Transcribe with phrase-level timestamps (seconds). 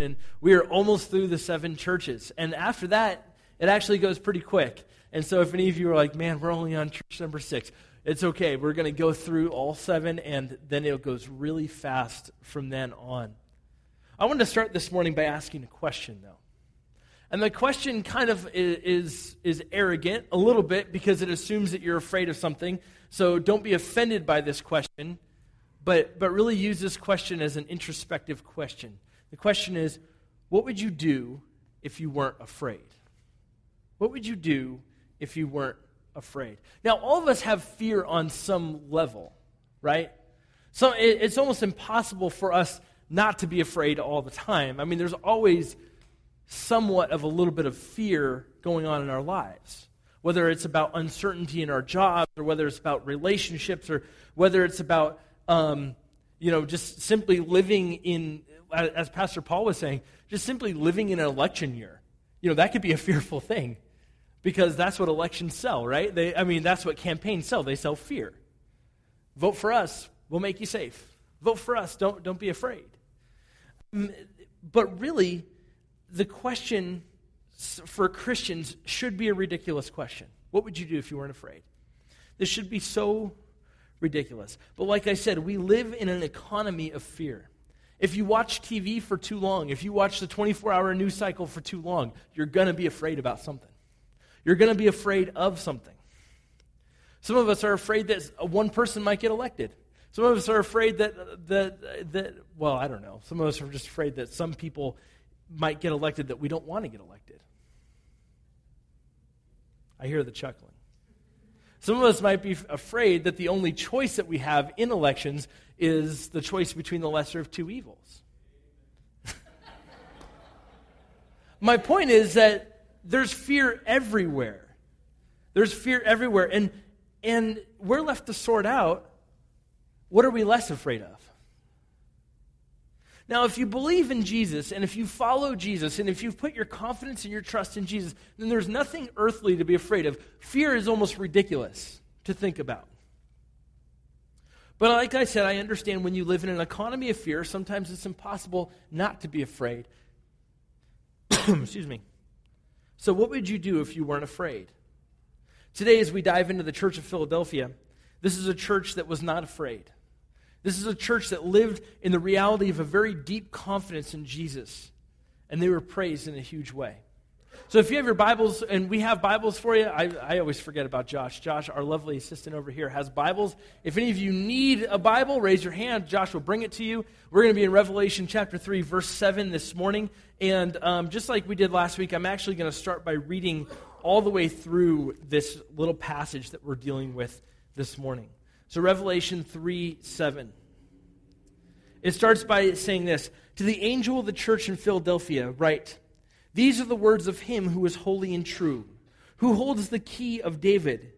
[0.00, 2.32] and we are almost through the seven churches.
[2.36, 4.84] And after that, it actually goes pretty quick.
[5.12, 7.72] And so if any of you are like, man, we're only on church number six,
[8.04, 8.56] it's okay.
[8.56, 12.92] We're going to go through all seven, and then it goes really fast from then
[12.94, 13.34] on.
[14.18, 16.38] I want to start this morning by asking a question, though.
[17.30, 21.80] And the question kind of is, is, arrogant a little bit because it assumes that
[21.80, 22.80] you're afraid of something.
[23.10, 25.18] So don't be offended by this question,
[25.84, 28.98] but, but really use this question as an introspective question.
[29.30, 29.98] The question is
[30.48, 31.40] what would you do
[31.82, 32.80] if you weren't afraid?
[33.98, 34.80] What would you do
[35.18, 35.76] if you weren't
[36.14, 36.58] afraid?
[36.84, 39.32] Now, all of us have fear on some level,
[39.82, 40.10] right?
[40.72, 44.80] So it, it's almost impossible for us not to be afraid all the time.
[44.80, 45.76] I mean, there's always
[46.46, 49.88] somewhat of a little bit of fear going on in our lives.
[50.22, 54.02] Whether it's about uncertainty in our jobs, or whether it's about relationships, or
[54.34, 55.96] whether it's about, um,
[56.38, 61.18] you know, just simply living in, as Pastor Paul was saying, just simply living in
[61.18, 62.00] an election year.
[62.40, 63.76] You know, that could be a fearful thing
[64.42, 66.14] because that's what elections sell, right?
[66.14, 67.62] They, I mean, that's what campaigns sell.
[67.62, 68.32] They sell fear.
[69.36, 71.06] Vote for us, we'll make you safe.
[71.42, 72.88] Vote for us, don't, don't be afraid.
[73.94, 74.12] Mm,
[74.62, 75.44] but really,
[76.10, 77.02] the question
[77.86, 80.26] for Christians should be a ridiculous question.
[80.50, 81.62] What would you do if you weren't afraid?
[82.38, 83.32] This should be so
[84.00, 84.58] ridiculous.
[84.76, 87.49] But like I said, we live in an economy of fear.
[88.00, 91.46] If you watch TV for too long, if you watch the 24 hour news cycle
[91.46, 93.68] for too long, you're going to be afraid about something.
[94.42, 95.94] You're going to be afraid of something.
[97.20, 99.74] Some of us are afraid that one person might get elected.
[100.12, 101.14] Some of us are afraid that,
[101.48, 103.20] that, that, well, I don't know.
[103.24, 104.96] Some of us are just afraid that some people
[105.54, 107.40] might get elected that we don't want to get elected.
[110.00, 110.72] I hear the chuckling.
[111.80, 115.48] Some of us might be afraid that the only choice that we have in elections
[115.80, 118.22] is the choice between the lesser of two evils.
[121.60, 124.68] My point is that there's fear everywhere.
[125.54, 126.48] There's fear everywhere.
[126.52, 126.70] And,
[127.24, 129.10] and we're left to sort out
[130.10, 131.16] what are we less afraid of?
[133.28, 136.52] Now, if you believe in Jesus and if you follow Jesus and if you've put
[136.52, 140.18] your confidence and your trust in Jesus, then there's nothing earthly to be afraid of.
[140.40, 142.89] Fear is almost ridiculous to think about.
[144.80, 147.90] But like I said, I understand when you live in an economy of fear, sometimes
[147.90, 149.86] it's impossible not to be afraid.
[151.30, 152.00] Excuse me.
[152.96, 154.68] So, what would you do if you weren't afraid?
[155.74, 157.72] Today, as we dive into the Church of Philadelphia,
[158.22, 159.84] this is a church that was not afraid.
[160.62, 164.24] This is a church that lived in the reality of a very deep confidence in
[164.24, 164.90] Jesus,
[165.50, 166.96] and they were praised in a huge way.
[167.70, 170.58] So if you have your Bibles, and we have Bibles for you, I, I always
[170.58, 171.38] forget about Josh.
[171.38, 173.54] Josh, our lovely assistant over here, has Bibles.
[173.84, 176.08] If any of you need a Bible, raise your hand.
[176.08, 177.04] Josh will bring it to you.
[177.30, 180.10] We're going to be in Revelation chapter 3, verse 7 this morning.
[180.40, 183.68] And um, just like we did last week, I'm actually going to start by reading
[184.02, 187.40] all the way through this little passage that we're dealing with
[187.76, 188.30] this morning.
[188.66, 190.52] So, Revelation 3 7.
[192.02, 196.00] It starts by saying this To the angel of the church in Philadelphia, write,
[196.54, 198.86] these are the words of him who is holy and true,
[199.38, 201.12] who holds the key of David.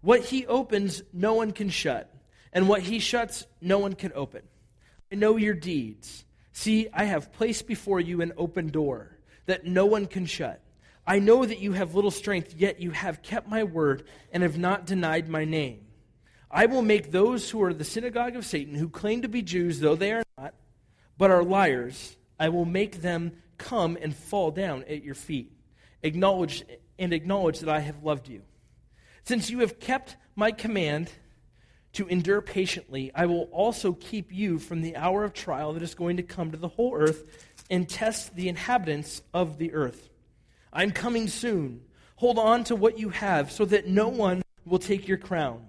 [0.00, 2.12] What he opens, no one can shut,
[2.52, 4.42] and what he shuts, no one can open.
[5.10, 6.24] I know your deeds.
[6.52, 10.60] See, I have placed before you an open door that no one can shut.
[11.06, 14.56] I know that you have little strength, yet you have kept my word and have
[14.58, 15.80] not denied my name.
[16.50, 19.80] I will make those who are the synagogue of Satan, who claim to be Jews,
[19.80, 20.54] though they are not,
[21.18, 25.52] but are liars, I will make them come and fall down at your feet.
[26.02, 26.64] Acknowledge
[26.98, 28.42] and acknowledge that I have loved you.
[29.24, 31.10] Since you have kept my command
[31.94, 35.94] to endure patiently, I will also keep you from the hour of trial that is
[35.94, 40.10] going to come to the whole earth and test the inhabitants of the earth.
[40.72, 41.82] I'm coming soon.
[42.16, 45.68] Hold on to what you have so that no one will take your crown.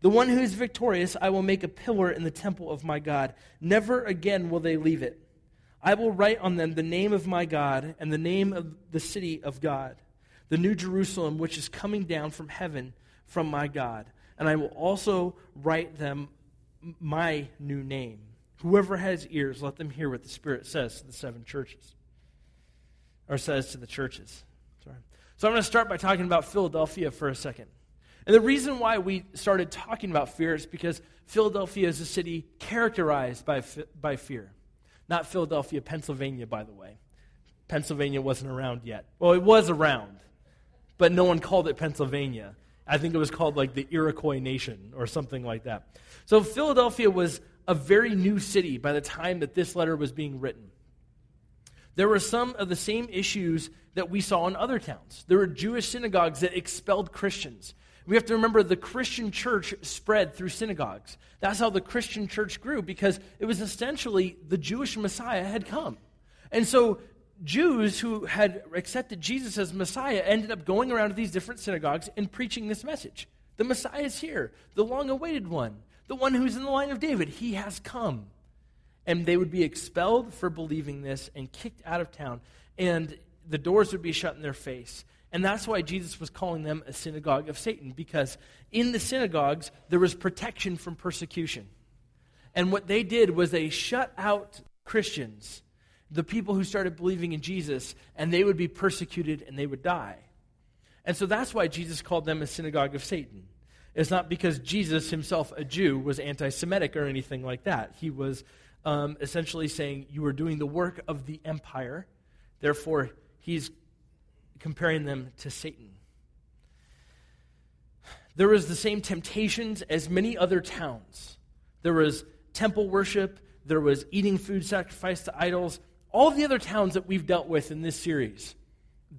[0.00, 2.98] The one who is victorious, I will make a pillar in the temple of my
[2.98, 3.34] God.
[3.60, 5.25] Never again will they leave it.
[5.86, 8.98] I will write on them the name of my God and the name of the
[8.98, 9.94] city of God,
[10.48, 12.92] the new Jerusalem, which is coming down from heaven
[13.24, 14.06] from my God.
[14.36, 16.28] And I will also write them
[16.98, 18.18] my new name.
[18.62, 21.94] Whoever has ears, let them hear what the Spirit says to the seven churches,
[23.28, 24.44] or says to the churches.
[24.82, 24.96] Sorry.
[25.36, 27.66] So I'm going to start by talking about Philadelphia for a second.
[28.26, 32.44] And the reason why we started talking about fear is because Philadelphia is a city
[32.58, 33.62] characterized by,
[34.00, 34.50] by fear.
[35.08, 36.98] Not Philadelphia, Pennsylvania, by the way.
[37.68, 39.06] Pennsylvania wasn't around yet.
[39.18, 40.18] Well, it was around,
[40.98, 42.54] but no one called it Pennsylvania.
[42.86, 45.88] I think it was called like the Iroquois Nation or something like that.
[46.26, 50.40] So Philadelphia was a very new city by the time that this letter was being
[50.40, 50.70] written.
[51.96, 55.24] There were some of the same issues that we saw in other towns.
[55.26, 57.74] There were Jewish synagogues that expelled Christians.
[58.06, 61.18] We have to remember the Christian church spread through synagogues.
[61.40, 65.98] That's how the Christian church grew because it was essentially the Jewish Messiah had come.
[66.52, 67.00] And so
[67.42, 72.08] Jews who had accepted Jesus as Messiah ended up going around to these different synagogues
[72.16, 73.28] and preaching this message.
[73.56, 77.00] The Messiah is here, the long awaited one, the one who's in the line of
[77.00, 77.28] David.
[77.28, 78.26] He has come.
[79.04, 82.40] And they would be expelled for believing this and kicked out of town.
[82.76, 83.16] And
[83.48, 85.04] the doors would be shut in their face.
[85.32, 88.38] And that's why Jesus was calling them a synagogue of Satan, because
[88.70, 91.68] in the synagogues, there was protection from persecution.
[92.54, 95.62] And what they did was they shut out Christians
[96.10, 99.82] the people who started believing in Jesus, and they would be persecuted and they would
[99.82, 100.16] die.
[101.04, 103.48] And so that's why Jesus called them a synagogue of Satan.
[103.94, 107.94] It's not because Jesus, himself a Jew, was anti Semitic or anything like that.
[107.98, 108.44] He was
[108.84, 112.06] um, essentially saying, You are doing the work of the empire.
[112.60, 113.70] Therefore, he's
[114.58, 115.90] comparing them to Satan.
[118.36, 121.38] There was the same temptations as many other towns.
[121.82, 125.80] There was temple worship, there was eating food sacrificed to idols,
[126.10, 128.54] all the other towns that we've dealt with in this series,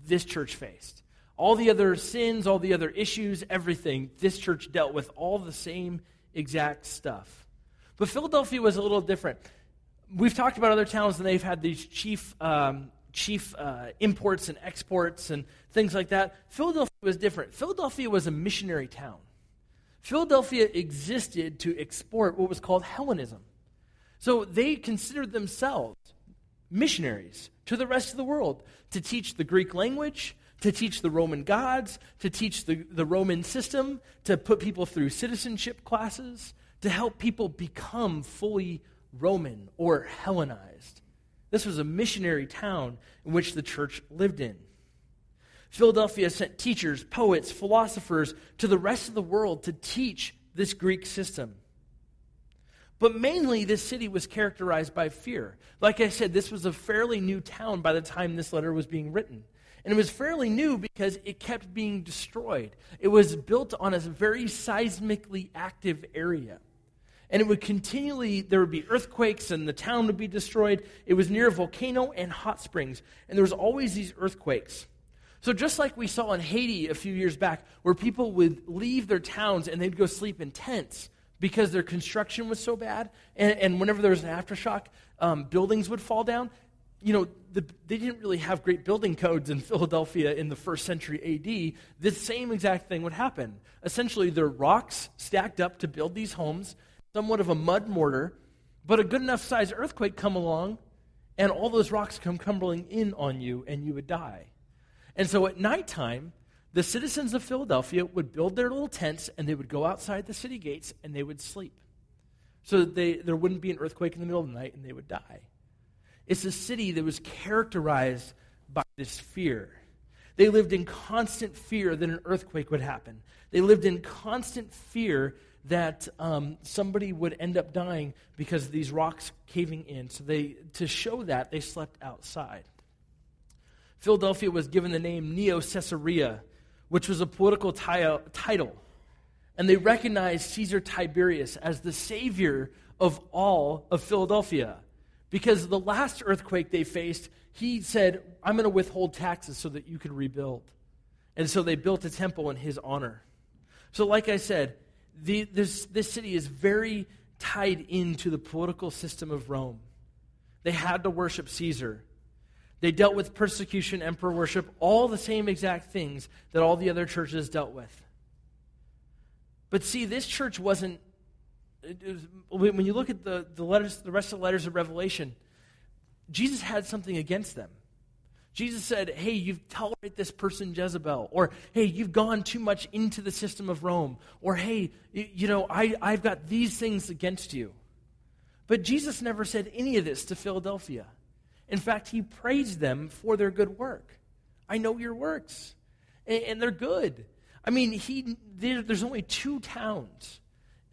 [0.06, 1.04] this church faced.
[1.36, 5.52] All the other sins, all the other issues, everything, this church dealt with all the
[5.52, 6.02] same
[6.34, 7.46] exact stuff.
[7.98, 9.40] But Philadelphia was a little different.
[10.16, 14.60] We've talked about other towns, and they've had these chief, um, chief uh, imports and
[14.62, 16.36] exports and things like that.
[16.50, 17.52] Philadelphia was different.
[17.54, 19.18] Philadelphia was a missionary town.
[20.02, 23.40] Philadelphia existed to export what was called Hellenism.
[24.20, 25.98] So they considered themselves
[26.70, 28.62] missionaries to the rest of the world
[28.92, 33.44] to teach the Greek language, to teach the Roman gods, to teach the, the Roman
[33.44, 41.02] system, to put people through citizenship classes, to help people become fully Roman or Hellenized.
[41.50, 44.58] This was a missionary town in which the church lived in.
[45.70, 51.06] Philadelphia sent teachers, poets, philosophers to the rest of the world to teach this Greek
[51.06, 51.56] system.
[53.00, 55.58] But mainly, this city was characterized by fear.
[55.80, 58.88] Like I said, this was a fairly new town by the time this letter was
[58.88, 59.44] being written.
[59.86, 62.76] And it was fairly new because it kept being destroyed.
[63.00, 66.60] It was built on a very seismically active area.
[67.30, 70.86] And it would continually, there would be earthquakes and the town would be destroyed.
[71.06, 73.02] It was near a volcano and hot springs.
[73.28, 74.88] And there was always these earthquakes.
[75.42, 79.08] So, just like we saw in Haiti a few years back, where people would leave
[79.08, 81.10] their towns and they'd go sleep in tents
[81.40, 83.10] because their construction was so bad.
[83.36, 84.86] And, and whenever there was an aftershock,
[85.20, 86.50] um, buildings would fall down.
[87.02, 90.86] You know, the, they didn't really have great building codes in Philadelphia in the first
[90.86, 91.80] century AD.
[92.00, 93.60] This same exact thing would happen.
[93.84, 96.76] Essentially, there are rocks stacked up to build these homes,
[97.18, 98.32] somewhat of a mud mortar,
[98.86, 100.78] but a good enough size earthquake come along,
[101.36, 104.46] and all those rocks come crumbling in on you, and you would die.
[105.16, 106.32] And so at nighttime,
[106.74, 110.34] the citizens of Philadelphia would build their little tents and they would go outside the
[110.36, 111.74] city gates and they would sleep.
[112.62, 114.86] So that they, there wouldn't be an earthquake in the middle of the night and
[114.86, 115.42] they would die.
[116.28, 118.32] It's a city that was characterized
[118.72, 119.72] by this fear.
[120.36, 123.24] They lived in constant fear that an earthquake would happen.
[123.50, 125.36] They lived in constant fear
[125.68, 130.10] that um, somebody would end up dying because of these rocks caving in.
[130.10, 132.64] So they, to show that, they slept outside.
[134.00, 136.42] Philadelphia was given the name Neo Caesarea
[136.90, 138.76] which was a political t- title.
[139.58, 144.78] And they recognized Caesar Tiberius as the savior of all of Philadelphia.
[145.30, 149.88] Because the last earthquake they faced, he said, I'm going to withhold taxes so that
[149.88, 150.64] you can rebuild.
[151.36, 153.22] And so they built a temple in his honor.
[153.92, 154.76] So, like I said,
[155.22, 157.08] the, this, this city is very
[157.40, 159.80] tied into the political system of Rome.
[160.64, 162.04] They had to worship Caesar.
[162.80, 167.06] They dealt with persecution, emperor worship, all the same exact things that all the other
[167.06, 168.04] churches dealt with.
[169.70, 171.00] But see, this church wasn't.
[172.50, 175.36] Was, when you look at the, the, letters, the rest of the letters of Revelation,
[176.30, 177.70] Jesus had something against them.
[178.58, 181.30] Jesus said, Hey, you've tolerated this person Jezebel.
[181.32, 184.18] Or, Hey, you've gone too much into the system of Rome.
[184.42, 187.72] Or, Hey, you, you know, I, I've got these things against you.
[188.66, 191.06] But Jesus never said any of this to Philadelphia.
[191.70, 194.18] In fact, he praised them for their good work.
[194.68, 195.76] I know your works,
[196.26, 197.28] and, and they're good.
[197.64, 200.40] I mean, he, there, there's only two towns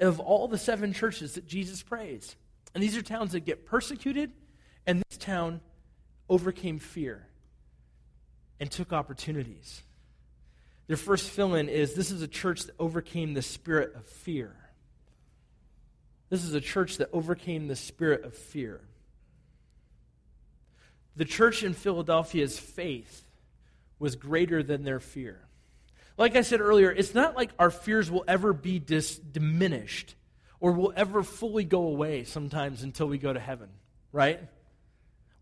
[0.01, 2.35] of all the seven churches that Jesus praised.
[2.75, 4.33] And these are towns that get persecuted,
[4.87, 5.63] and this town
[6.29, 7.27] overcame fear
[8.65, 9.83] and took opportunities.
[10.87, 14.57] Their first fill in is this is a church that overcame the spirit of fear.
[16.31, 18.81] This is a church that overcame the spirit of fear.
[21.15, 23.27] the church in Philadelphia's faith
[23.99, 25.39] was greater than their fear.
[26.17, 30.15] Like I said earlier, it's not like our fears will ever be dis- diminished
[30.59, 33.69] or will ever fully go away sometimes until we go to heaven,
[34.11, 34.41] right?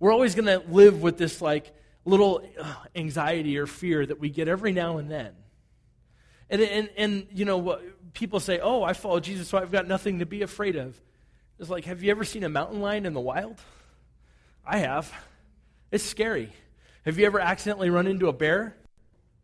[0.01, 1.73] We're always going to live with this like
[2.05, 5.33] little uh, anxiety or fear that we get every now and then.
[6.51, 7.79] And, and, and you know,
[8.13, 11.01] people say, oh, I follow Jesus, so I've got nothing to be afraid of.
[11.59, 13.61] It's like, have you ever seen a mountain lion in the wild?
[14.65, 15.13] I have.
[15.91, 16.53] It's scary.
[17.05, 18.77] Have you ever accidentally run into a bear?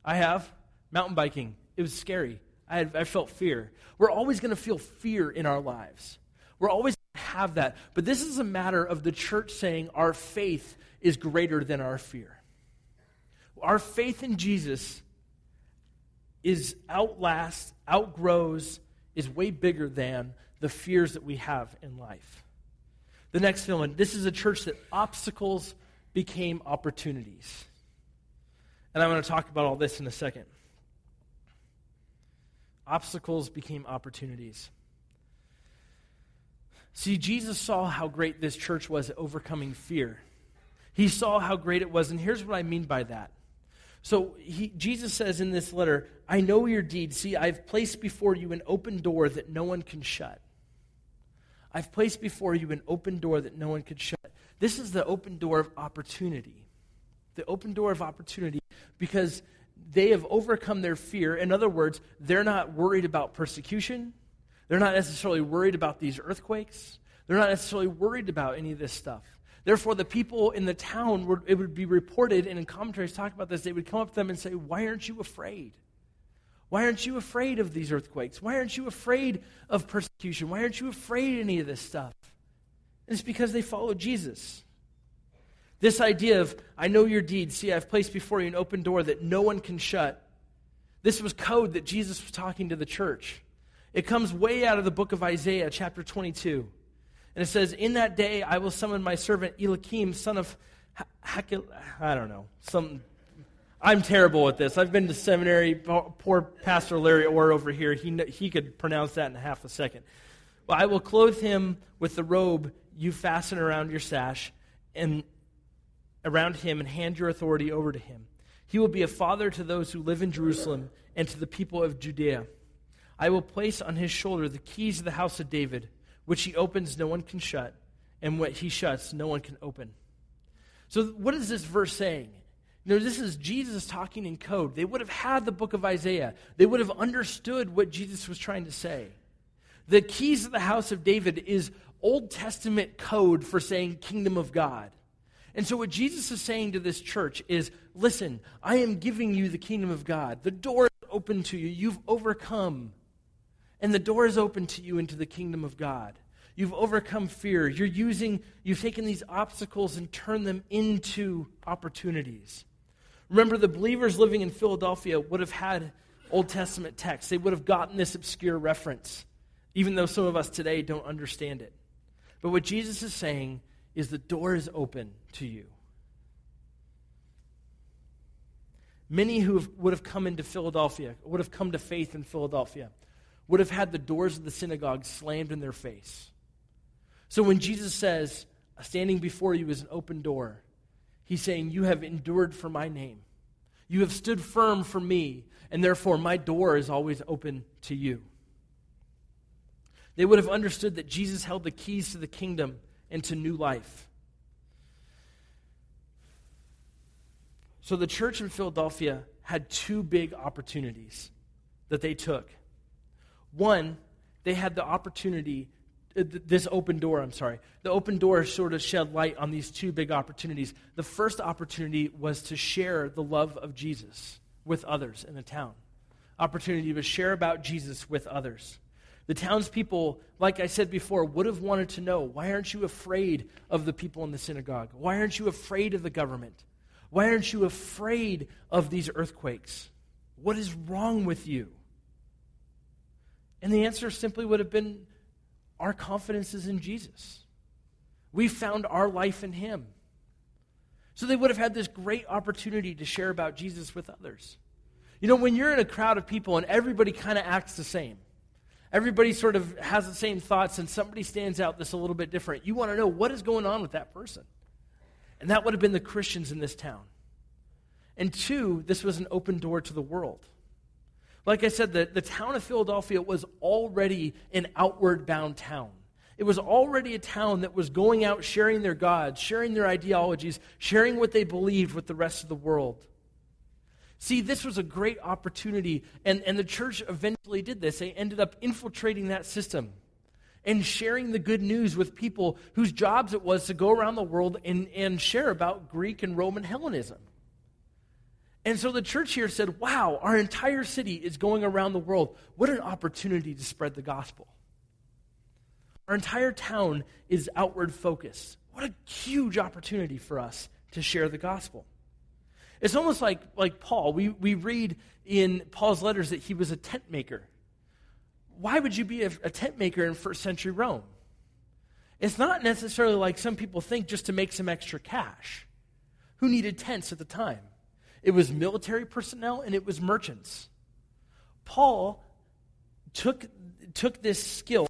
[0.04, 0.50] I have.
[0.90, 1.56] Mountain biking.
[1.76, 2.40] It was scary.
[2.68, 3.70] I, had, I felt fear.
[3.98, 6.18] We're always going to feel fear in our lives.
[6.58, 7.76] We're always going to have that.
[7.94, 11.98] But this is a matter of the church saying our faith is greater than our
[11.98, 12.37] fear.
[13.62, 15.02] Our faith in Jesus
[16.42, 18.80] is outlasts, outgrows,
[19.14, 22.44] is way bigger than the fears that we have in life.
[23.32, 25.74] The next film, this is a church that obstacles
[26.14, 27.64] became opportunities.
[28.94, 30.46] And I'm going to talk about all this in a second.
[32.86, 34.70] Obstacles became opportunities.
[36.94, 40.18] See, Jesus saw how great this church was at overcoming fear.
[40.94, 43.30] He saw how great it was, and here's what I mean by that.
[44.08, 47.18] So he, Jesus says in this letter, I know your deeds.
[47.18, 50.40] See, I've placed before you an open door that no one can shut.
[51.74, 54.32] I've placed before you an open door that no one could shut.
[54.60, 56.64] This is the open door of opportunity.
[57.34, 58.60] The open door of opportunity
[58.96, 59.42] because
[59.92, 61.36] they have overcome their fear.
[61.36, 64.14] In other words, they're not worried about persecution.
[64.68, 66.98] They're not necessarily worried about these earthquakes.
[67.26, 69.37] They're not necessarily worried about any of this stuff.
[69.68, 73.34] Therefore, the people in the town, would, it would be reported, and in commentaries talk
[73.34, 75.72] about this, they would come up to them and say, Why aren't you afraid?
[76.70, 78.40] Why aren't you afraid of these earthquakes?
[78.40, 80.48] Why aren't you afraid of persecution?
[80.48, 82.14] Why aren't you afraid of any of this stuff?
[83.06, 84.64] And it's because they follow Jesus.
[85.80, 87.54] This idea of, I know your deeds.
[87.54, 90.26] See, I've placed before you an open door that no one can shut.
[91.02, 93.42] This was code that Jesus was talking to the church.
[93.92, 96.66] It comes way out of the book of Isaiah, chapter 22.
[97.38, 100.56] And it says, In that day I will summon my servant Eliakim, son of
[101.24, 101.64] Hakil.
[102.00, 102.46] I don't know.
[102.62, 103.00] Some
[103.80, 104.76] I'm terrible at this.
[104.76, 105.76] I've been to seminary.
[105.76, 110.02] Poor Pastor Larry Orr over here, he, he could pronounce that in half a second.
[110.66, 114.52] Well, I will clothe him with the robe you fasten around your sash
[114.96, 115.22] and
[116.24, 118.26] around him and hand your authority over to him.
[118.66, 121.84] He will be a father to those who live in Jerusalem and to the people
[121.84, 122.48] of Judea.
[123.16, 125.88] I will place on his shoulder the keys of the house of David,
[126.28, 127.72] which he opens, no one can shut,
[128.20, 129.94] and what he shuts, no one can open.
[130.90, 132.28] So, what is this verse saying?
[132.84, 134.76] You know, this is Jesus talking in code.
[134.76, 138.36] They would have had the book of Isaiah, they would have understood what Jesus was
[138.36, 139.06] trying to say.
[139.88, 141.70] The keys of the house of David is
[142.02, 144.90] Old Testament code for saying kingdom of God.
[145.54, 149.48] And so, what Jesus is saying to this church is listen, I am giving you
[149.48, 150.40] the kingdom of God.
[150.42, 151.68] The door is open to you.
[151.68, 152.92] You've overcome.
[153.80, 156.18] And the door is open to you into the kingdom of God.
[156.56, 157.68] You've overcome fear.
[157.68, 162.64] You're using, you've taken these obstacles and turned them into opportunities.
[163.28, 165.92] Remember, the believers living in Philadelphia would have had
[166.30, 167.30] Old Testament texts.
[167.30, 169.24] They would have gotten this obscure reference,
[169.74, 171.72] even though some of us today don't understand it.
[172.42, 173.60] But what Jesus is saying
[173.94, 175.66] is the door is open to you.
[179.10, 182.90] Many who have, would have come into Philadelphia, would have come to faith in Philadelphia,
[183.48, 186.30] would have had the doors of the synagogue slammed in their face.
[187.28, 188.46] So when Jesus says,
[188.82, 190.62] standing before you is an open door,
[191.28, 193.20] He's saying, You have endured for my name.
[193.86, 198.22] You have stood firm for me, and therefore my door is always open to you.
[200.16, 202.78] They would have understood that Jesus held the keys to the kingdom
[203.10, 204.08] and to new life.
[207.82, 211.30] So the church in Philadelphia had two big opportunities
[211.90, 212.50] that they took.
[213.56, 213.96] One,
[214.44, 215.68] they had the opportunity
[216.18, 217.60] uh, this open door, I'm sorry.
[217.82, 220.74] The open door sort of shed light on these two big opportunities.
[220.96, 225.72] The first opportunity was to share the love of Jesus with others in the town.
[226.38, 228.78] Opportunity to share about Jesus with others.
[229.26, 233.48] The townspeople, like I said before, would have wanted to know why aren't you afraid
[233.68, 234.88] of the people in the synagogue?
[234.92, 236.64] Why aren't you afraid of the government?
[237.10, 239.90] Why aren't you afraid of these earthquakes?
[240.36, 241.68] What is wrong with you?
[243.60, 245.06] And the answer simply would have been
[245.80, 247.44] our confidence is in Jesus.
[248.32, 249.86] We found our life in Him.
[251.14, 254.56] So they would have had this great opportunity to share about Jesus with others.
[255.20, 257.84] You know, when you're in a crowd of people and everybody kind of acts the
[257.84, 258.18] same,
[258.92, 262.30] everybody sort of has the same thoughts, and somebody stands out that's a little bit
[262.30, 264.44] different, you want to know what is going on with that person.
[265.40, 267.02] And that would have been the Christians in this town.
[268.16, 270.46] And two, this was an open door to the world.
[271.48, 275.88] Like I said, the, the town of Philadelphia was already an outward bound town.
[276.36, 280.60] It was already a town that was going out sharing their gods, sharing their ideologies,
[280.76, 283.02] sharing what they believed with the rest of the world.
[284.18, 287.98] See, this was a great opportunity, and, and the church eventually did this.
[287.98, 289.94] They ended up infiltrating that system
[290.66, 294.22] and sharing the good news with people whose jobs it was to go around the
[294.22, 297.16] world and, and share about Greek and Roman Hellenism.
[298.64, 302.36] And so the church here said, wow, our entire city is going around the world.
[302.56, 304.46] What an opportunity to spread the gospel.
[306.06, 308.58] Our entire town is outward focused.
[308.72, 311.86] What a huge opportunity for us to share the gospel.
[312.80, 314.12] It's almost like, like Paul.
[314.12, 317.42] We, we read in Paul's letters that he was a tent maker
[318.58, 321.02] why would you be a, a tent maker in first century Rome?
[322.20, 325.66] It's not necessarily like some people think just to make some extra cash.
[326.36, 327.60] Who needed tents at the time?
[328.22, 330.68] It was military personnel and it was merchants.
[331.64, 332.24] Paul
[333.12, 333.46] took,
[333.94, 334.86] took this skill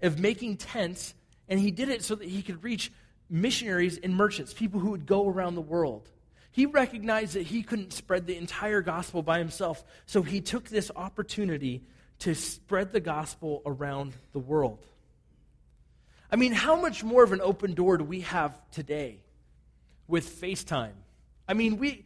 [0.00, 1.14] of making tents
[1.48, 2.92] and he did it so that he could reach
[3.28, 6.08] missionaries and merchants, people who would go around the world.
[6.50, 10.90] He recognized that he couldn't spread the entire gospel by himself, so he took this
[10.94, 11.82] opportunity
[12.20, 14.84] to spread the gospel around the world.
[16.30, 19.20] I mean, how much more of an open door do we have today
[20.08, 20.92] with FaceTime?
[21.48, 22.04] I mean, we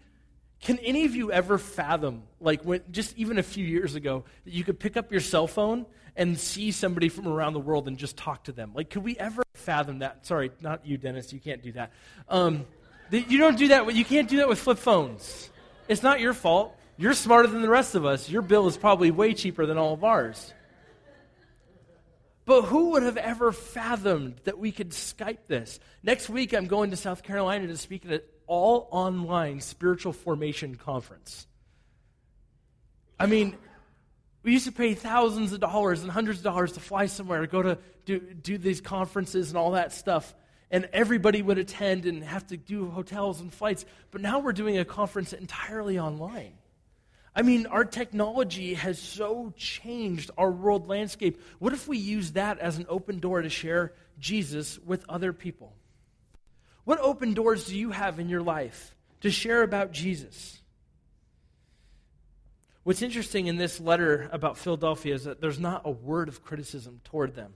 [0.60, 4.54] can any of you ever fathom, like when just even a few years ago, that
[4.54, 5.86] you could pick up your cell phone
[6.16, 8.72] and see somebody from around the world and just talk to them?
[8.75, 10.26] Like, could we ever fathom that?
[10.26, 11.32] Sorry, not you, Dennis.
[11.32, 11.92] You can't do that.
[12.28, 12.66] Um,
[13.10, 13.94] you don't do that.
[13.94, 15.50] You can't do that with flip phones.
[15.88, 16.75] It's not your fault.
[16.96, 18.28] You're smarter than the rest of us.
[18.28, 20.52] Your bill is probably way cheaper than all of ours.
[22.46, 25.80] But who would have ever fathomed that we could Skype this?
[26.02, 31.46] Next week, I'm going to South Carolina to speak at all online spiritual formation conference.
[33.18, 33.56] I mean,
[34.42, 37.47] we used to pay thousands of dollars and hundreds of dollars to fly somewhere to
[37.47, 40.34] go to do, do these conferences and all that stuff.
[40.71, 43.84] And everybody would attend and have to do hotels and flights.
[44.10, 46.54] But now we're doing a conference entirely online.
[47.34, 51.40] I mean, our technology has so changed our world landscape.
[51.58, 55.75] What if we use that as an open door to share Jesus with other people?
[56.86, 60.62] What open doors do you have in your life to share about Jesus?
[62.84, 67.00] What's interesting in this letter about Philadelphia is that there's not a word of criticism
[67.02, 67.54] toward them,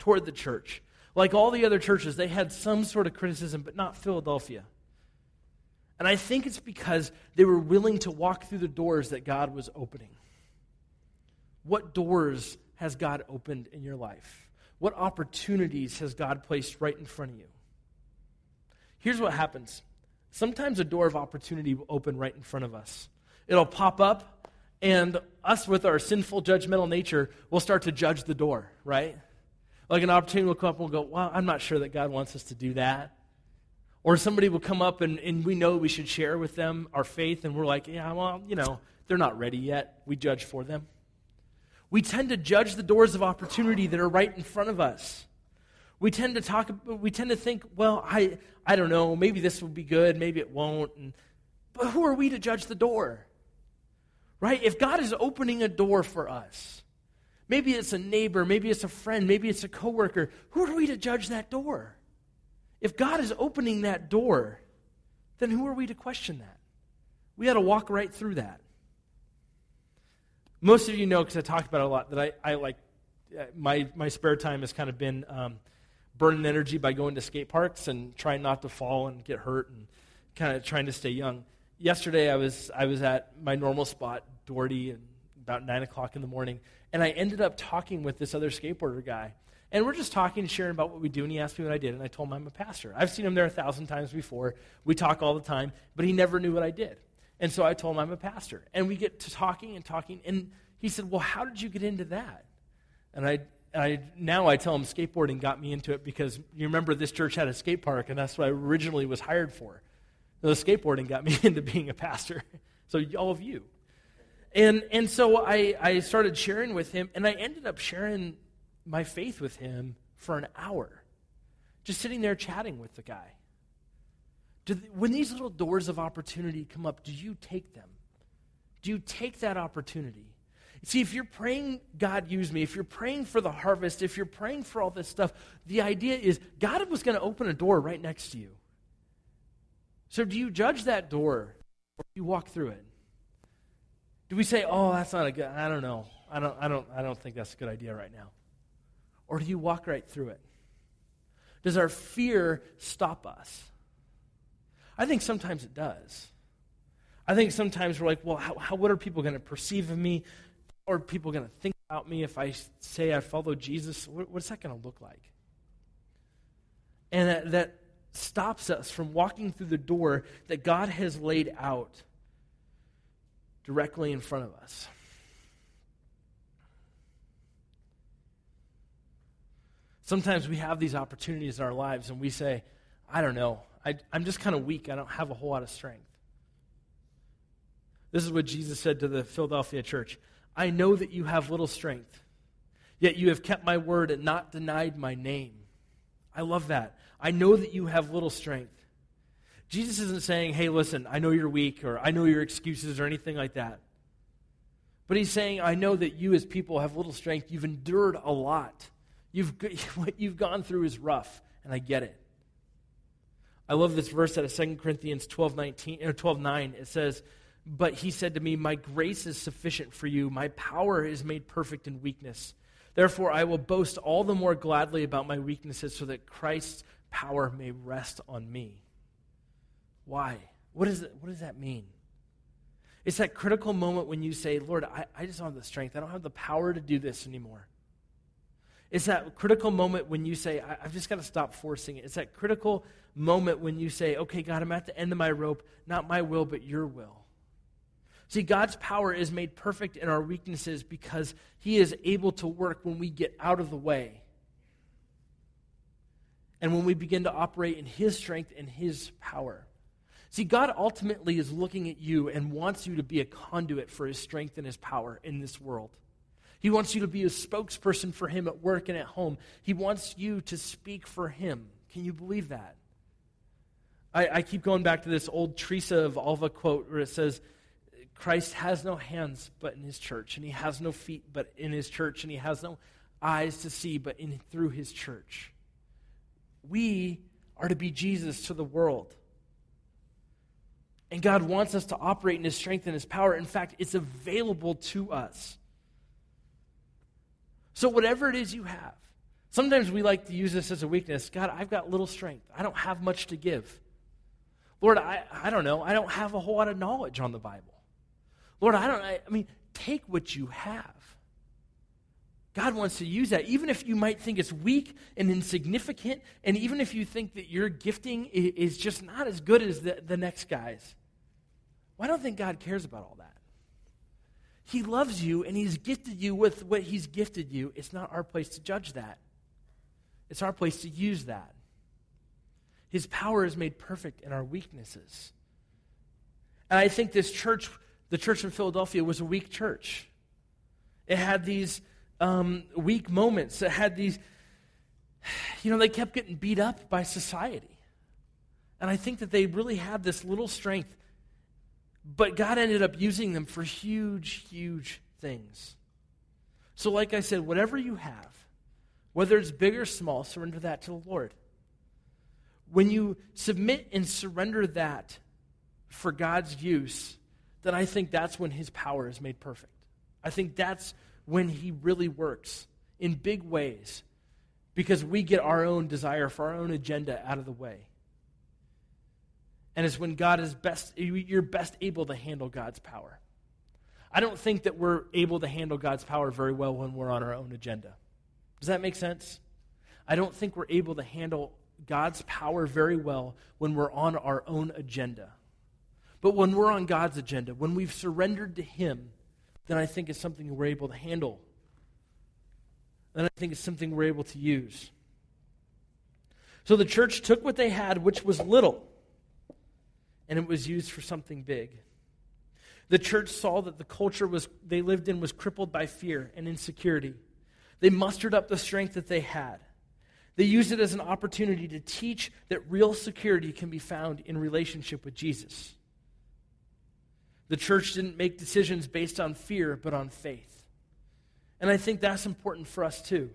[0.00, 0.82] toward the church.
[1.14, 4.64] Like all the other churches, they had some sort of criticism, but not Philadelphia.
[6.00, 9.54] And I think it's because they were willing to walk through the doors that God
[9.54, 10.16] was opening.
[11.62, 14.48] What doors has God opened in your life?
[14.80, 17.46] What opportunities has God placed right in front of you?
[19.04, 19.82] Here's what happens
[20.30, 23.10] sometimes a door of opportunity will open right in front of us.
[23.46, 24.48] It'll pop up,
[24.80, 29.18] and us, with our sinful, judgmental nature, will start to judge the door, right?
[29.90, 32.10] Like an opportunity will come up and we'll go, Well, I'm not sure that God
[32.10, 33.14] wants us to do that.
[34.04, 37.04] Or somebody will come up and, and we know we should share with them our
[37.04, 40.00] faith, and we're like, yeah, well, you know, they're not ready yet.
[40.06, 40.86] We judge for them.
[41.90, 45.26] We tend to judge the doors of opportunity that are right in front of us.
[46.00, 49.62] We tend to talk, we tend to think, well, I, I don't know, maybe this
[49.62, 50.92] will be good, maybe it won't.
[50.96, 51.12] And,
[51.72, 53.26] but who are we to judge the door?
[54.40, 54.62] Right?
[54.62, 56.82] If God is opening a door for us,
[57.48, 60.86] maybe it's a neighbor, maybe it's a friend, maybe it's a coworker, who are we
[60.88, 61.96] to judge that door?
[62.80, 64.60] If God is opening that door,
[65.38, 66.58] then who are we to question that?
[67.36, 68.60] We got to walk right through that.
[70.60, 72.76] Most of you know, because I talk about it a lot, that I, I like
[73.38, 75.56] uh, my, my spare time has kind of been um,
[76.16, 79.70] burning energy by going to skate parks and trying not to fall and get hurt
[79.70, 79.86] and
[80.36, 81.44] kind of trying to stay young.
[81.78, 85.02] Yesterday, I was, I was at my normal spot, Doherty, and
[85.42, 86.60] about 9 o'clock in the morning,
[86.92, 89.34] and I ended up talking with this other skateboarder guy.
[89.72, 91.78] And we're just talking, sharing about what we do, and he asked me what I
[91.78, 92.94] did, and I told him I'm a pastor.
[92.96, 94.54] I've seen him there a thousand times before.
[94.84, 96.98] We talk all the time, but he never knew what I did.
[97.40, 98.64] And so I told him I'm a pastor.
[98.72, 101.82] And we get to talking and talking, and he said, Well, how did you get
[101.82, 102.44] into that?
[103.14, 103.40] And I,
[103.74, 107.34] I now I tell him skateboarding got me into it because you remember this church
[107.34, 109.82] had a skate park, and that's what I originally was hired for.
[110.40, 112.42] The skateboarding got me into being a pastor.
[112.88, 113.64] So all of you.
[114.54, 118.36] And, and so I, I started sharing with him, and I ended up sharing
[118.86, 121.02] my faith with him for an hour,
[121.82, 123.32] just sitting there chatting with the guy.
[124.94, 127.88] When these little doors of opportunity come up, do you take them?
[128.82, 130.33] Do you take that opportunity?
[130.84, 134.26] See, if you're praying, God use me, if you're praying for the harvest, if you're
[134.26, 135.32] praying for all this stuff,
[135.66, 138.50] the idea is God was going to open a door right next to you.
[140.08, 141.56] So, do you judge that door
[141.96, 142.84] or do you walk through it?
[144.28, 146.06] Do we say, "Oh, that's not a good I don't know.
[146.30, 148.30] I don't I don't I don't think that's a good idea right now."
[149.26, 150.40] Or do you walk right through it?
[151.62, 153.64] Does our fear stop us?
[154.98, 156.28] I think sometimes it does.
[157.26, 159.98] I think sometimes we're like, well, how, how what are people going to perceive of
[159.98, 160.24] me?
[160.86, 164.06] Are people going to think about me if I say I follow Jesus?
[164.06, 165.30] What's that going to look like?
[167.10, 167.78] And that, that
[168.12, 172.02] stops us from walking through the door that God has laid out
[173.64, 174.86] directly in front of us.
[180.04, 182.62] Sometimes we have these opportunities in our lives and we say,
[183.10, 184.88] I don't know, I, am just kind of weak.
[184.90, 186.04] I don't have a whole lot of strength.
[188.12, 190.18] This is what Jesus said to the Philadelphia church
[190.56, 192.20] I know that you have little strength,
[192.98, 195.52] yet you have kept my word and not denied my name.
[196.34, 196.96] I love that.
[197.20, 198.70] I know that you have little strength.
[199.68, 203.06] Jesus isn't saying, hey, listen, I know you're weak or I know your excuses or
[203.06, 203.80] anything like that.
[205.06, 207.50] But he's saying, I know that you as people have little strength.
[207.50, 208.88] You've endured a lot.
[209.32, 209.52] You've,
[209.96, 212.16] what you've gone through is rough, and I get it.
[213.68, 216.74] I love this verse out of 2 Corinthians 12, 19, or 12 9.
[216.78, 217.22] It says,
[217.66, 220.30] But he said to me, My grace is sufficient for you.
[220.30, 222.54] My power is made perfect in weakness.
[222.94, 227.52] Therefore, I will boast all the more gladly about my weaknesses so that Christ's power
[227.56, 228.76] may rest on me.
[230.04, 230.38] Why?
[230.74, 231.86] What, is it, what does that mean?
[233.04, 235.96] It's that critical moment when you say, Lord, I, I just don't have the strength.
[235.96, 237.66] I don't have the power to do this anymore.
[238.90, 242.04] It's that critical moment when you say, I, have just got to stop forcing it.
[242.04, 245.30] It's that critical moment when you say, okay, God, I'm at the end of my
[245.30, 245.66] rope.
[245.86, 247.23] Not my will, but your will.
[248.28, 252.80] See, God's power is made perfect in our weaknesses because He is able to work
[252.82, 254.20] when we get out of the way.
[256.60, 259.66] And when we begin to operate in His strength and His power.
[260.30, 264.06] See, God ultimately is looking at you and wants you to be a conduit for
[264.06, 265.90] His strength and His power in this world.
[266.58, 269.38] He wants you to be a spokesperson for Him at work and at home.
[269.62, 271.66] He wants you to speak for Him.
[271.92, 272.74] Can you believe that?
[274.14, 277.40] I, I keep going back to this old Teresa of Avila quote where it says,
[278.14, 281.72] Christ has no hands but in his church, and he has no feet but in
[281.72, 282.78] his church, and he has no
[283.20, 285.52] eyes to see but in through his church.
[286.68, 287.20] We
[287.56, 289.14] are to be Jesus to the world.
[291.10, 293.34] And God wants us to operate in his strength and his power.
[293.34, 295.56] In fact, it's available to us.
[297.74, 298.94] So, whatever it is you have,
[299.50, 301.30] sometimes we like to use this as a weakness.
[301.30, 303.80] God, I've got little strength, I don't have much to give.
[304.80, 307.38] Lord, I, I don't know, I don't have a whole lot of knowledge on the
[307.38, 307.73] Bible.
[308.60, 310.94] Lord, I don't, I, I mean, take what you have.
[312.54, 316.56] God wants to use that, even if you might think it's weak and insignificant, and
[316.56, 320.16] even if you think that your gifting is just not as good as the, the
[320.16, 320.94] next guy's.
[321.98, 323.32] I don't think God cares about all that?
[324.64, 327.72] He loves you and He's gifted you with what He's gifted you.
[327.74, 329.18] It's not our place to judge that,
[330.30, 331.50] it's our place to use that.
[332.88, 335.32] His power is made perfect in our weaknesses.
[336.70, 337.68] And I think this church,
[338.10, 340.08] the church in Philadelphia, was a weak church.
[341.06, 341.80] It had these
[342.20, 343.60] um, weak moments.
[343.62, 344.18] It had these,
[345.62, 347.78] you know, they kept getting beat up by society.
[348.80, 350.94] And I think that they really had this little strength
[352.04, 355.76] but God ended up using them for huge, huge things.
[356.74, 358.28] So, like I said, whatever you have,
[359.12, 361.32] whether it's big or small, surrender that to the Lord.
[362.70, 365.18] When you submit and surrender that
[365.88, 367.16] for God's use,
[367.64, 369.72] then I think that's when His power is made perfect.
[370.22, 370.94] I think that's
[371.26, 372.66] when He really works
[373.00, 374.02] in big ways
[374.74, 377.78] because we get our own desire for our own agenda out of the way.
[379.76, 383.18] And it's when God is best, you're best able to handle God's power.
[384.12, 387.24] I don't think that we're able to handle God's power very well when we're on
[387.24, 387.94] our own agenda.
[388.60, 389.40] Does that make sense?
[390.06, 391.52] I don't think we're able to handle
[391.86, 395.30] God's power very well when we're on our own agenda.
[396.24, 399.10] But when we're on God's agenda, when we've surrendered to Him,
[399.66, 401.38] then I think it's something we're able to handle.
[403.12, 404.90] Then I think it's something we're able to use.
[406.64, 408.82] So the church took what they had, which was little
[410.26, 411.76] and it was used for something big.
[412.88, 416.48] The church saw that the culture was, they lived in was crippled by fear and
[416.48, 417.12] insecurity.
[417.80, 419.58] They mustered up the strength that they had.
[420.36, 424.38] They used it as an opportunity to teach that real security can be found in
[424.38, 425.74] relationship with Jesus.
[427.48, 430.64] The church didn't make decisions based on fear, but on faith.
[431.60, 433.30] And I think that's important for us too,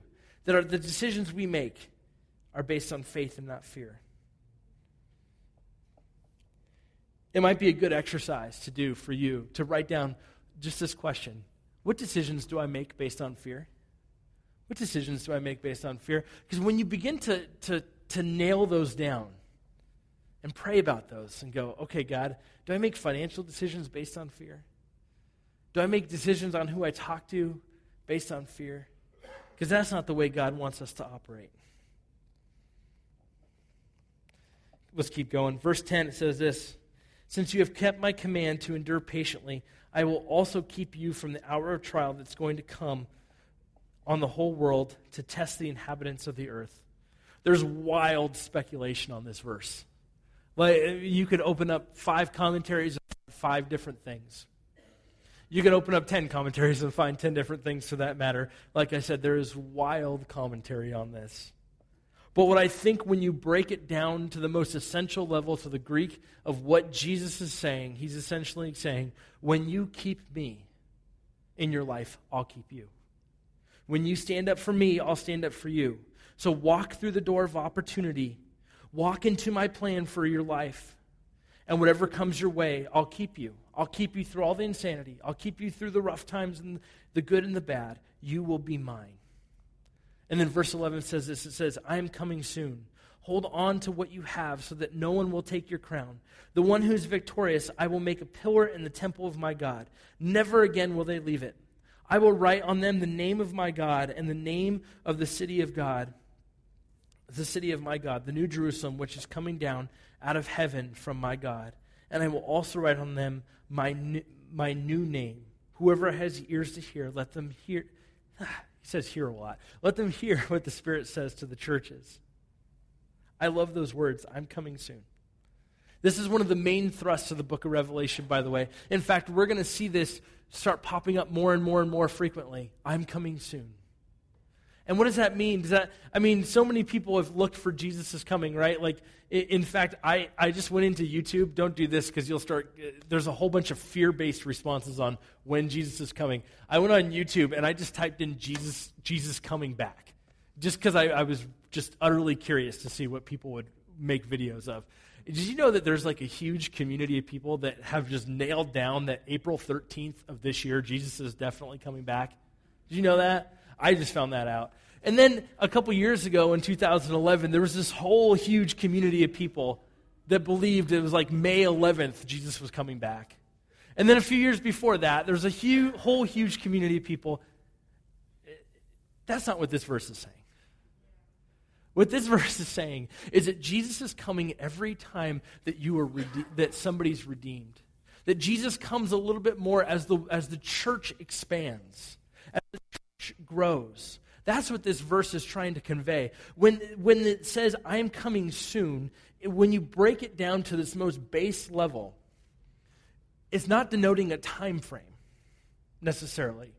[0.46, 1.92] that our, the decisions we make
[2.54, 4.02] are based on faith and not fear.
[7.34, 10.16] it might be a good exercise to do for you to write down
[10.60, 11.44] just this question
[11.84, 13.68] What decisions do I make based on fear?
[14.68, 16.26] What decisions do I make based on fear?
[16.48, 19.28] Because when you begin to, to, to nail those down
[20.44, 24.30] and pray about those and go, okay, God, do I make financial decisions based on
[24.30, 24.64] fear?
[25.74, 27.60] Do I make decisions on who I talk to
[28.08, 28.88] based on fear?
[29.54, 31.52] Because that's not the way God wants us to operate.
[34.96, 35.60] Let's keep going.
[35.60, 36.76] Verse 10, it says this
[37.28, 41.34] Since you have kept my command to endure patiently, I will also keep you from
[41.34, 43.08] the hour of trial that's going to come
[44.08, 46.82] on the whole world to test the inhabitants of the earth.
[47.44, 49.86] There's wild speculation on this verse.
[50.60, 54.46] Like you could open up five commentaries on five different things.
[55.48, 58.50] You could open up 10 commentaries and find 10 different things for that matter.
[58.76, 61.54] Like I said, there is wild commentary on this.
[62.34, 65.70] But what I think when you break it down to the most essential level, to
[65.70, 70.66] the Greek of what Jesus is saying, he's essentially saying, when you keep me
[71.56, 72.90] in your life, I'll keep you.
[73.88, 76.00] When you stand up for me, I'll stand up for you.
[76.36, 78.40] So walk through the door of opportunity.
[78.92, 80.96] Walk into my plan for your life.
[81.68, 83.54] And whatever comes your way, I'll keep you.
[83.76, 85.20] I'll keep you through all the insanity.
[85.24, 86.80] I'll keep you through the rough times and
[87.14, 88.00] the good and the bad.
[88.22, 89.20] You will be mine.
[90.30, 92.86] And then verse 11 says this it says, I am coming soon.
[93.22, 96.20] Hold on to what you have so that no one will take your crown.
[96.56, 99.54] The one who is victorious, I will make a pillar in the temple of my
[99.54, 99.88] God.
[100.20, 101.56] Never again will they leave it.
[102.10, 105.28] I will write on them the name of my God and the name of the
[105.28, 106.14] city of God,
[107.36, 109.90] the city of my God, the new Jerusalem, which is coming down
[110.22, 111.74] out of heaven from my God.
[112.12, 115.46] And I will also write on them my new, my new name.
[115.76, 117.86] Whoever has ears to hear, let them hear.
[118.82, 119.60] He says hear a lot.
[119.82, 122.22] Let them hear what the Spirit says to the churches.
[123.40, 124.26] I love those words.
[124.34, 125.04] I'm coming soon.
[126.02, 128.70] This is one of the main thrusts of the book of Revelation, by the way.
[128.90, 132.08] In fact, we're going to see this start popping up more and more and more
[132.08, 132.72] frequently.
[132.86, 133.74] I'm coming soon.
[134.90, 135.62] And what does that mean?
[135.62, 138.82] Does that I mean so many people have looked for Jesus' coming, right?
[138.82, 138.98] Like
[139.30, 141.54] in fact, I, I just went into YouTube.
[141.54, 145.20] Don't do this because you'll start uh, there's a whole bunch of fear-based responses on
[145.44, 146.42] when Jesus is coming.
[146.68, 150.16] I went on YouTube and I just typed in Jesus Jesus coming back.
[150.58, 153.68] Just because I, I was just utterly curious to see what people would
[154.00, 154.86] make videos of.
[155.24, 158.74] Did you know that there's like a huge community of people that have just nailed
[158.74, 162.34] down that April 13th of this year, Jesus is definitely coming back?
[162.90, 163.59] Did you know that?
[163.80, 164.72] I just found that out.
[165.04, 169.34] And then a couple years ago in 2011, there was this whole huge community of
[169.34, 169.82] people
[170.28, 173.36] that believed it was like May 11th, Jesus was coming back.
[173.96, 177.04] And then a few years before that, there was a huge, whole huge community of
[177.04, 177.42] people.
[179.26, 180.36] That's not what this verse is saying.
[181.94, 186.06] What this verse is saying is that Jesus is coming every time that you are
[186.06, 187.82] rede- that somebody's redeemed.
[188.26, 192.18] That Jesus comes a little bit more as the as the church expands,
[193.50, 194.20] grows.
[194.46, 196.32] That's what this verse is trying to convey.
[196.56, 199.12] When when it says I am coming soon,
[199.44, 202.16] when you break it down to this most base level,
[203.52, 205.04] it's not denoting a time frame
[206.02, 206.72] necessarily.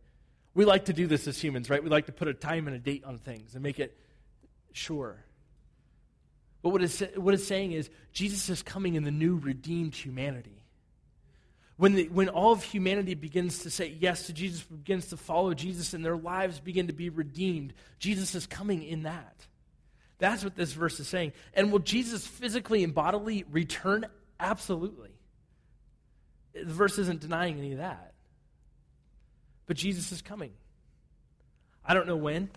[0.55, 1.83] We like to do this as humans, right?
[1.83, 3.97] We like to put a time and a date on things and make it
[4.73, 5.25] Sure.
[6.63, 10.60] But what it's, what it's saying is Jesus is coming in the new redeemed humanity.
[11.81, 15.55] When, the, when all of humanity begins to say yes to Jesus, begins to follow
[15.55, 19.47] Jesus, and their lives begin to be redeemed, Jesus is coming in that.
[20.19, 21.33] That's what this verse is saying.
[21.55, 24.05] And will Jesus physically and bodily return?
[24.39, 25.09] Absolutely.
[26.53, 28.13] The verse isn't denying any of that.
[29.67, 30.53] But Jesus is coming.
[31.83, 32.51] I don't know when.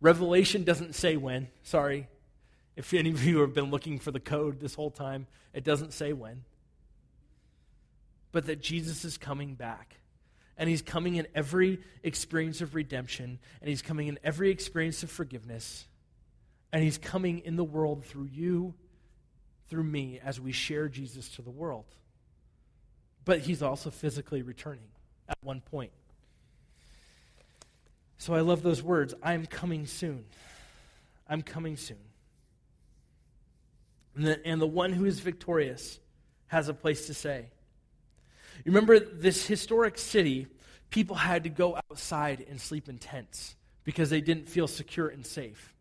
[0.00, 1.46] Revelation doesn't say when.
[1.62, 2.08] Sorry.
[2.74, 5.92] If any of you have been looking for the code this whole time, it doesn't
[5.92, 6.42] say when.
[8.32, 9.96] But that Jesus is coming back.
[10.56, 15.10] And he's coming in every experience of redemption, and he's coming in every experience of
[15.10, 15.86] forgiveness,
[16.72, 18.74] and he's coming in the world through you,
[19.68, 21.84] through me, as we share Jesus to the world.
[23.24, 24.88] But he's also physically returning
[25.28, 25.92] at one point.
[28.18, 30.24] So I love those words I'm coming soon.
[31.28, 31.98] I'm coming soon.
[34.16, 36.00] And the, and the one who is victorious
[36.48, 37.46] has a place to say.
[38.64, 40.46] You remember this historic city,
[40.90, 45.24] people had to go outside and sleep in tents because they didn't feel secure and
[45.24, 45.74] safe.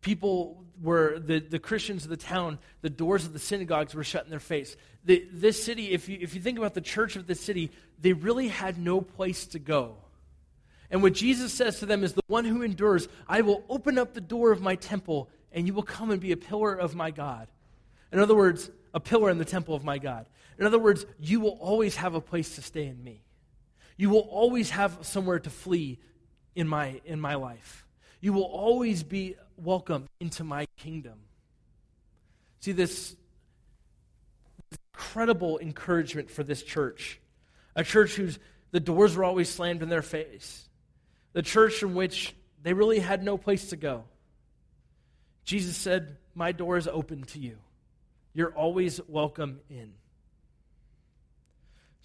[0.00, 4.24] People were, the, the Christians of the town, the doors of the synagogues were shut
[4.24, 4.76] in their face.
[5.04, 8.14] The, this city, if you, if you think about the church of this city, they
[8.14, 9.96] really had no place to go
[10.90, 14.12] and what Jesus says to them is, The one who endures, I will open up
[14.12, 17.10] the door of my temple, and you will come and be a pillar of my
[17.10, 17.48] God.
[18.12, 20.26] In other words, a pillar in the temple of my God.
[20.60, 23.22] In other words, you will always have a place to stay in me.
[23.96, 25.98] You will always have somewhere to flee
[26.54, 27.86] in my, in my life.
[28.20, 31.18] You will always be welcome into my kingdom.
[32.60, 33.16] See, this
[34.94, 37.18] incredible encouragement for this church,
[37.74, 38.38] a church whose
[38.70, 40.68] the doors were always slammed in their face,
[41.32, 44.04] the church in which they really had no place to go.
[45.44, 47.56] Jesus said, My door is open to you.
[48.34, 49.94] You're always welcome in.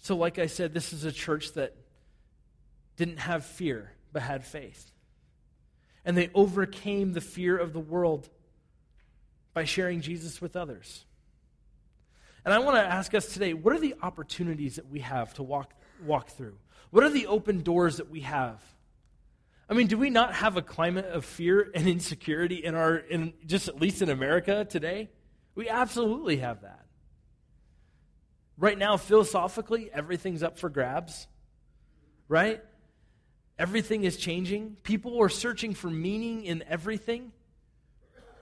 [0.06, 1.74] So, like I said, this is a church that
[2.96, 4.92] didn't have fear, but had faith.
[6.04, 8.28] And they overcame the fear of the world
[9.52, 11.04] by sharing Jesus with others.
[12.44, 15.42] And I want to ask us today what are the opportunities that we have to
[15.42, 16.56] walk, walk through?
[16.90, 18.62] What are the open doors that we have?
[19.68, 23.32] I mean, do we not have a climate of fear and insecurity in our, in,
[23.44, 25.10] just at least in America today?
[25.56, 26.85] We absolutely have that.
[28.58, 31.26] Right now, philosophically, everything's up for grabs,
[32.28, 32.62] right?
[33.58, 34.76] Everything is changing.
[34.82, 37.32] People are searching for meaning in everything.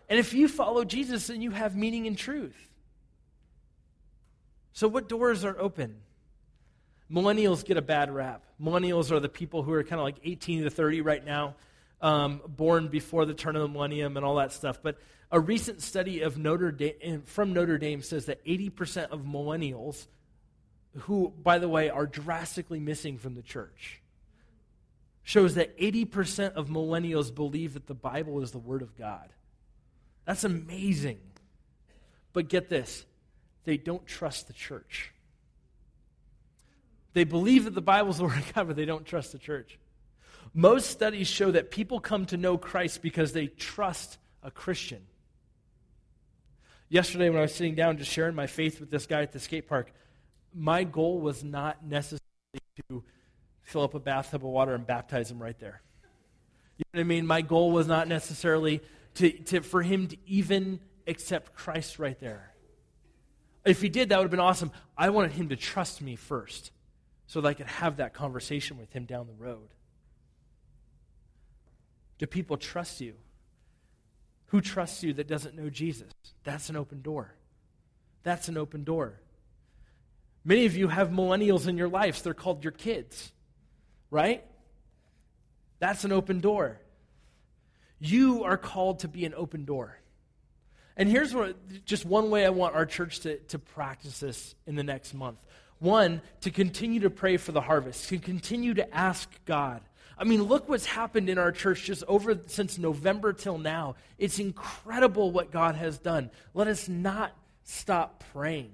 [0.09, 2.57] And if you follow Jesus, then you have meaning in truth.
[4.73, 5.97] So, what doors are open?
[7.11, 8.45] Millennials get a bad rap.
[8.61, 11.55] Millennials are the people who are kind of like 18 to 30 right now,
[12.05, 14.79] um, born before the turn of the millennium and all that stuff.
[14.83, 14.99] But
[15.33, 20.07] a recent study of Notre Dame, from Notre Dame says that 80% of millennials,
[20.99, 24.03] who, by the way, are drastically missing from the church,
[25.23, 29.31] shows that 80% of millennials believe that the Bible is the Word of God.
[30.27, 31.21] That's amazing.
[32.35, 33.07] But get this
[33.65, 35.11] they don't trust the church.
[37.15, 39.39] They believe that the Bible is the Word of God, but they don't trust the
[39.39, 39.79] church.
[40.55, 45.03] Most studies show that people come to know Christ because they trust a Christian.
[46.89, 49.41] Yesterday, when I was sitting down just sharing my faith with this guy at the
[49.41, 49.93] skate park,
[50.55, 52.21] my goal was not necessarily
[52.89, 53.03] to
[53.63, 55.83] fill up a bathtub of water and baptize him right there.
[56.79, 57.27] You know what I mean?
[57.27, 58.81] My goal was not necessarily
[59.15, 62.53] to, to, for him to even accept Christ right there.
[63.65, 64.71] If he did, that would have been awesome.
[64.97, 66.71] I wanted him to trust me first
[67.27, 69.69] so that I could have that conversation with him down the road.
[72.19, 73.15] Do people trust you?
[74.47, 76.13] Who trusts you that doesn't know Jesus?
[76.45, 77.35] That's an open door.
[78.23, 79.21] That's an open door.
[80.45, 82.23] Many of you have millennials in your lives.
[82.23, 83.33] They're called your kids,
[84.11, 84.45] right?
[85.79, 86.81] That's an open door.
[87.99, 89.99] You are called to be an open door.
[90.97, 94.77] And here's what just one way I want our church to, to practice this in
[94.77, 95.39] the next month.
[95.79, 99.81] One, to continue to pray for the harvest, to continue to ask God.
[100.17, 103.97] I mean, look what's happened in our church just over since November till now.
[104.19, 106.31] It's incredible what God has done.
[106.53, 107.33] Let us not
[107.65, 108.73] stop praying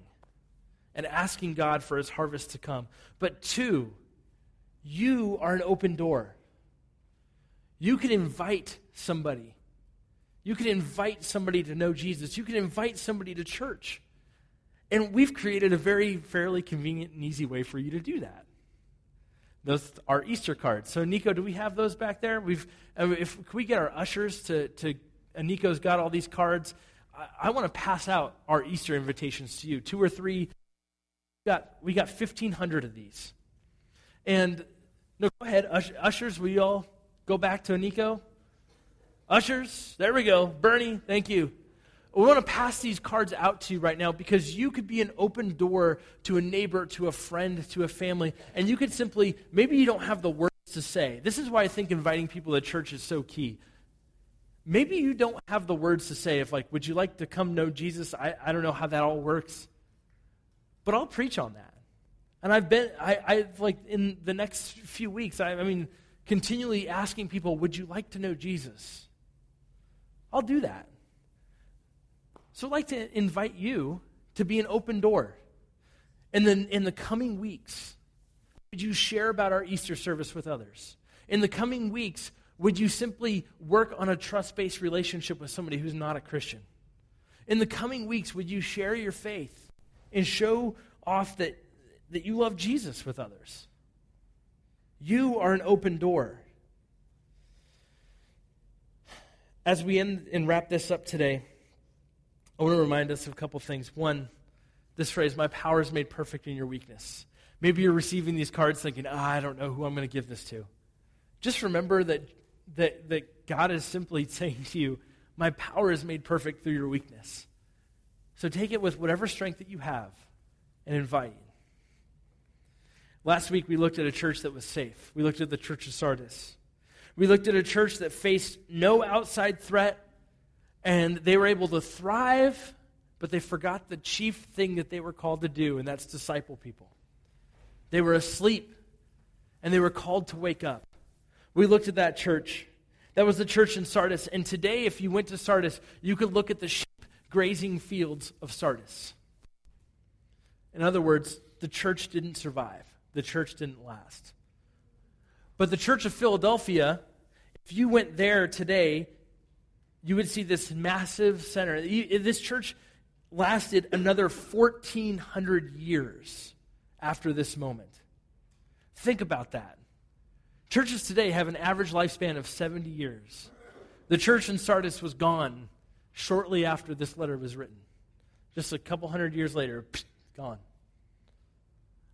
[0.94, 2.88] and asking God for his harvest to come.
[3.18, 3.92] But two,
[4.82, 6.34] you are an open door.
[7.78, 9.54] You can invite somebody.
[10.42, 12.36] You can invite somebody to know Jesus.
[12.36, 14.02] You can invite somebody to church.
[14.90, 18.44] And we've created a very fairly convenient and easy way for you to do that.
[19.64, 20.90] Those are Easter cards.
[20.90, 22.40] So, Nico, do we have those back there?
[22.40, 22.66] We've,
[22.98, 24.94] uh, if can we get our ushers to, to
[25.36, 26.74] uh, Nico's got all these cards.
[27.16, 29.80] I, I want to pass out our Easter invitations to you.
[29.80, 30.48] Two or three.
[31.44, 33.34] We got, we got 1,500 of these.
[34.26, 34.64] And
[35.18, 35.66] no, go ahead.
[36.00, 36.86] Ushers, will you all
[37.26, 38.20] go back to Nico?
[39.28, 40.46] Ushers, there we go.
[40.46, 41.52] Bernie, thank you.
[42.12, 45.00] We want to pass these cards out to you right now because you could be
[45.00, 48.92] an open door to a neighbor, to a friend, to a family, and you could
[48.92, 51.20] simply, maybe you don't have the words to say.
[51.22, 53.58] This is why I think inviting people to church is so key.
[54.66, 57.54] Maybe you don't have the words to say, if, like, would you like to come
[57.54, 58.12] know Jesus?
[58.12, 59.68] I, I don't know how that all works,
[60.84, 61.74] but I'll preach on that.
[62.42, 65.88] And I've been, I, I like, in the next few weeks, I, I mean,
[66.26, 69.06] continually asking people, would you like to know Jesus?
[70.32, 70.86] I'll do that.
[72.52, 74.00] So I'd like to invite you
[74.34, 75.36] to be an open door.
[76.32, 77.96] And then in the coming weeks,
[78.70, 80.96] would you share about our Easter service with others?
[81.28, 85.78] In the coming weeks, would you simply work on a trust based relationship with somebody
[85.78, 86.60] who's not a Christian?
[87.46, 89.70] In the coming weeks, would you share your faith
[90.12, 90.76] and show
[91.06, 91.56] off that,
[92.10, 93.66] that you love Jesus with others?
[95.00, 96.38] You are an open door.
[99.64, 101.42] As we end and wrap this up today,
[102.60, 103.90] I want to remind us of a couple things.
[103.96, 104.28] One,
[104.96, 107.24] this phrase, my power is made perfect in your weakness.
[107.62, 110.28] Maybe you're receiving these cards thinking, ah, I don't know who I'm going to give
[110.28, 110.66] this to.
[111.40, 112.28] Just remember that,
[112.76, 114.98] that, that God is simply saying to you,
[115.38, 117.46] my power is made perfect through your weakness.
[118.36, 120.12] So take it with whatever strength that you have
[120.86, 121.38] and inviting.
[123.24, 125.12] Last week, we looked at a church that was safe.
[125.14, 126.56] We looked at the church of Sardis.
[127.16, 130.09] We looked at a church that faced no outside threat,
[130.84, 132.74] and they were able to thrive,
[133.18, 136.56] but they forgot the chief thing that they were called to do, and that's disciple
[136.56, 136.88] people.
[137.90, 138.74] They were asleep,
[139.62, 140.86] and they were called to wake up.
[141.54, 142.66] We looked at that church.
[143.14, 144.28] That was the church in Sardis.
[144.28, 146.86] And today, if you went to Sardis, you could look at the sheep
[147.28, 149.14] grazing fields of Sardis.
[150.72, 154.32] In other words, the church didn't survive, the church didn't last.
[155.58, 157.00] But the church of Philadelphia,
[157.66, 159.08] if you went there today,
[160.02, 161.80] you would see this massive center.
[161.80, 162.74] This church
[163.30, 166.54] lasted another 1,400 years
[167.00, 167.90] after this moment.
[168.96, 169.78] Think about that.
[170.68, 173.50] Churches today have an average lifespan of 70 years.
[174.08, 175.68] The church in Sardis was gone
[176.12, 177.76] shortly after this letter was written.
[178.54, 179.84] Just a couple hundred years later,
[180.36, 180.58] gone.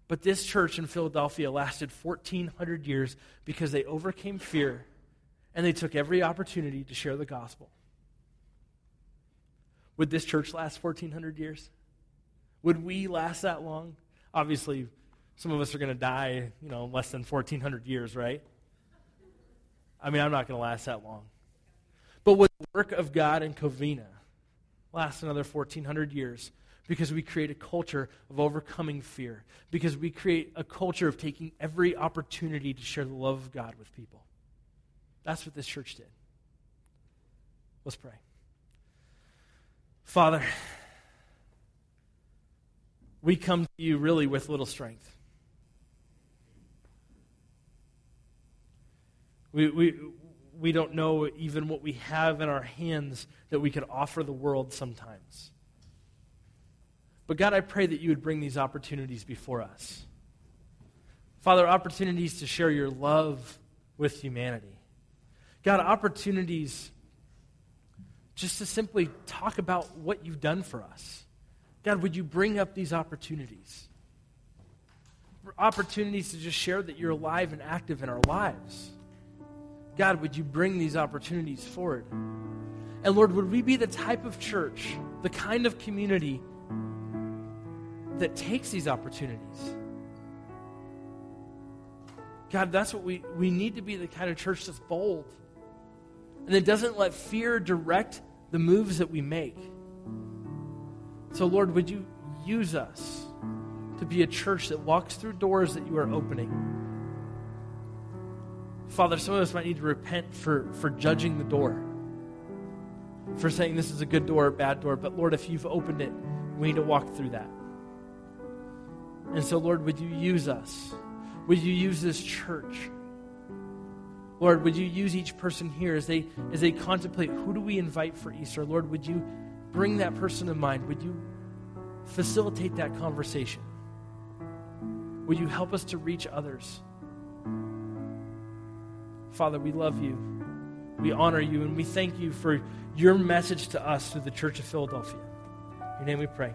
[0.08, 4.84] But this church in Philadelphia lasted 1,400 years because they overcame fear
[5.54, 7.68] and they took every opportunity to share the gospel.
[9.96, 11.70] Would this church last 1,400 years?
[12.62, 13.96] Would we last that long?
[14.34, 14.88] Obviously,
[15.36, 18.42] some of us are going to die, you know, less than 1,400 years, right?
[20.02, 21.22] I mean, I'm not going to last that long.
[22.24, 24.06] But would the work of God in Covina
[24.92, 26.50] last another 1,400 years?
[26.88, 29.44] Because we create a culture of overcoming fear.
[29.70, 33.74] Because we create a culture of taking every opportunity to share the love of God
[33.78, 34.24] with people.
[35.24, 36.06] That's what this church did.
[37.84, 38.12] Let's pray.
[40.06, 40.42] Father,
[43.20, 45.14] we come to you really with little strength.
[49.52, 49.94] We, we,
[50.58, 54.32] we don't know even what we have in our hands that we could offer the
[54.32, 55.50] world sometimes.
[57.26, 60.06] But God, I pray that you would bring these opportunities before us.
[61.40, 63.58] Father, opportunities to share your love
[63.98, 64.78] with humanity.
[65.64, 66.92] God, opportunities
[68.36, 71.24] just to simply talk about what you've done for us.
[71.82, 73.88] God, would you bring up these opportunities?
[75.58, 78.90] Opportunities to just share that you're alive and active in our lives.
[79.96, 82.04] God, would you bring these opportunities forward?
[82.10, 86.42] And Lord, would we be the type of church, the kind of community
[88.18, 89.74] that takes these opportunities?
[92.50, 95.24] God, that's what we, we need to be the kind of church that's bold
[96.46, 98.20] and that doesn't let fear direct
[98.50, 99.56] the moves that we make.
[101.32, 102.06] So, Lord, would you
[102.44, 103.26] use us
[103.98, 106.50] to be a church that walks through doors that you are opening?
[108.88, 111.82] Father, some of us might need to repent for, for judging the door,
[113.36, 114.96] for saying this is a good door or bad door.
[114.96, 116.12] But Lord, if you've opened it,
[116.56, 117.50] we need to walk through that.
[119.34, 120.94] And so, Lord, would you use us?
[121.48, 122.90] Would you use this church?
[124.38, 127.78] Lord, would you use each person here as they as they contemplate who do we
[127.78, 128.64] invite for Easter?
[128.64, 129.24] Lord, would you
[129.72, 130.86] bring that person to mind?
[130.88, 131.18] Would you
[132.04, 133.62] facilitate that conversation?
[135.26, 136.80] Would you help us to reach others?
[139.32, 140.16] Father, we love you.
[140.98, 142.60] We honor you, and we thank you for
[142.96, 145.20] your message to us through the Church of Philadelphia.
[146.00, 146.54] In your name we pray.